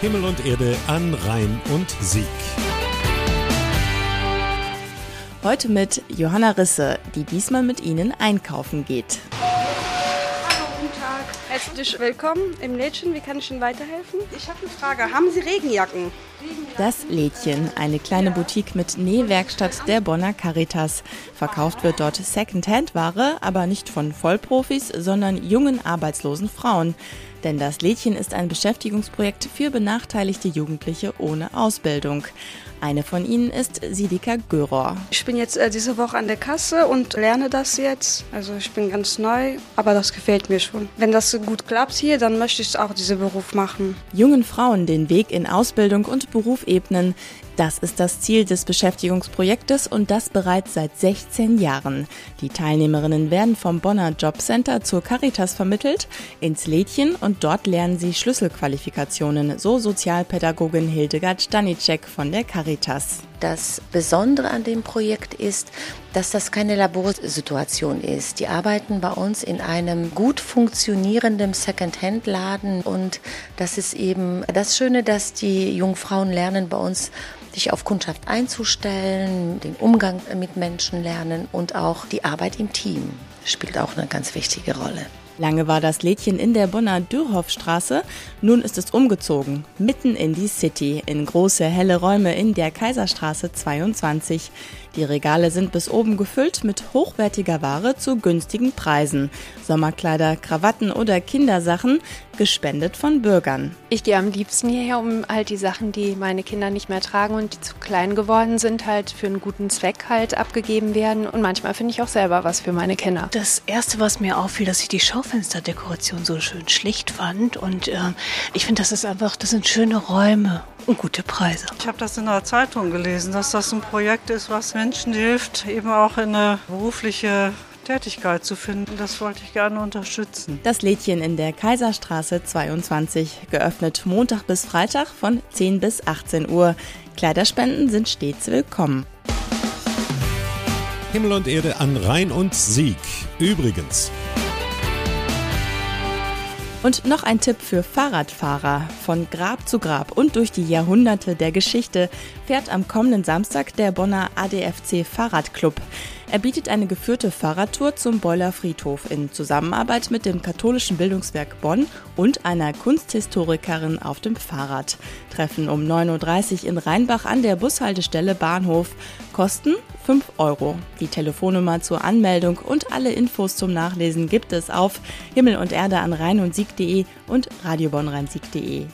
[0.00, 2.24] Himmel und Erde an Rhein und Sieg.
[5.44, 9.18] Heute mit Johanna Risse, die diesmal mit Ihnen einkaufen geht.
[10.90, 11.24] Guten Tag.
[11.48, 13.14] Herzlich willkommen im Lädchen.
[13.14, 14.20] Wie kann ich Ihnen weiterhelfen?
[14.36, 15.12] Ich habe eine Frage.
[15.12, 16.10] Haben Sie Regenjacken?
[16.78, 21.04] Das Lädchen, eine kleine Boutique mit Nähwerkstatt der Bonner Caritas.
[21.34, 26.94] Verkauft wird dort Secondhand-Ware, aber nicht von Vollprofis, sondern jungen arbeitslosen Frauen.
[27.44, 32.24] Denn das Lädchen ist ein Beschäftigungsprojekt für benachteiligte Jugendliche ohne Ausbildung.
[32.80, 34.96] Eine von ihnen ist Sidika Göror.
[35.10, 38.24] Ich bin jetzt äh, diese Woche an der Kasse und lerne das jetzt.
[38.32, 40.88] Also ich bin ganz neu, aber das gefällt mir schon.
[40.96, 43.96] Wenn das gut klappt hier, dann möchte ich auch diesen Beruf machen.
[44.12, 47.14] Jungen Frauen den Weg in Ausbildung und Beruf ebnen,
[47.60, 52.08] das ist das Ziel des Beschäftigungsprojektes und das bereits seit 16 Jahren.
[52.40, 56.08] Die Teilnehmerinnen werden vom Bonner Jobcenter zur Caritas vermittelt,
[56.40, 62.69] ins Lädchen und dort lernen sie Schlüsselqualifikationen, so Sozialpädagogin Hildegard Stanicek von der Caritas.
[63.40, 65.70] Das Besondere an dem Projekt ist,
[66.12, 68.40] dass das keine Laborsituation ist.
[68.40, 73.20] Die arbeiten bei uns in einem gut funktionierenden Second-Hand-Laden und
[73.56, 77.10] das ist eben das Schöne, dass die Jungfrauen lernen bei uns
[77.52, 83.10] sich auf Kundschaft einzustellen, den Umgang mit Menschen lernen und auch die Arbeit im Team
[83.44, 85.06] spielt auch eine ganz wichtige Rolle.
[85.40, 88.02] Lange war das Lädchen in der Bonner Dürhoffstraße,
[88.42, 93.50] nun ist es umgezogen, mitten in die City, in große helle Räume in der Kaiserstraße
[93.50, 94.50] 22.
[94.96, 99.30] Die Regale sind bis oben gefüllt mit hochwertiger Ware zu günstigen Preisen.
[99.64, 102.00] Sommerkleider, Krawatten oder Kindersachen,
[102.36, 103.76] gespendet von Bürgern.
[103.88, 107.34] Ich gehe am liebsten hierher, um halt die Sachen, die meine Kinder nicht mehr tragen
[107.34, 111.26] und die zu klein geworden sind, halt für einen guten Zweck halt abgegeben werden.
[111.26, 113.28] Und manchmal finde ich auch selber was für meine Kinder.
[113.32, 117.56] Das Erste, was mir auffiel, dass ich die Schaufensterdekoration so schön schlicht fand.
[117.56, 117.98] Und äh,
[118.54, 121.66] ich finde, das ist einfach, das sind schöne Räume und gute Preise.
[121.78, 125.66] Ich habe das in der Zeitung gelesen, dass das ein Projekt ist, was Menschen hilft,
[125.66, 127.52] eben auch in eine berufliche
[127.84, 128.96] Tätigkeit zu finden.
[128.96, 130.58] Das wollte ich gerne unterstützen.
[130.62, 136.76] Das Lädchen in der Kaiserstraße 22, geöffnet Montag bis Freitag von 10 bis 18 Uhr.
[137.18, 139.04] Kleiderspenden sind stets willkommen.
[141.12, 142.96] Himmel und Erde an Rhein und Sieg.
[143.38, 144.10] Übrigens,
[146.82, 148.88] und noch ein Tipp für Fahrradfahrer.
[149.04, 152.08] Von Grab zu Grab und durch die Jahrhunderte der Geschichte
[152.46, 155.74] fährt am kommenden Samstag der Bonner ADFC Fahrradclub.
[156.32, 161.86] Er bietet eine geführte Fahrradtour zum Beuler Friedhof in Zusammenarbeit mit dem katholischen Bildungswerk Bonn
[162.14, 164.96] und einer Kunsthistorikerin auf dem Fahrrad.
[165.34, 168.94] Treffen um 9.30 Uhr in Rheinbach an der Bushaltestelle Bahnhof.
[169.32, 169.74] Kosten
[170.04, 170.78] 5 Euro.
[171.00, 175.00] Die Telefonnummer zur Anmeldung und alle Infos zum Nachlesen gibt es auf
[175.34, 178.86] Himmel und Erde an Rhein und Sieg.de und radiobonnrheinsieg.de.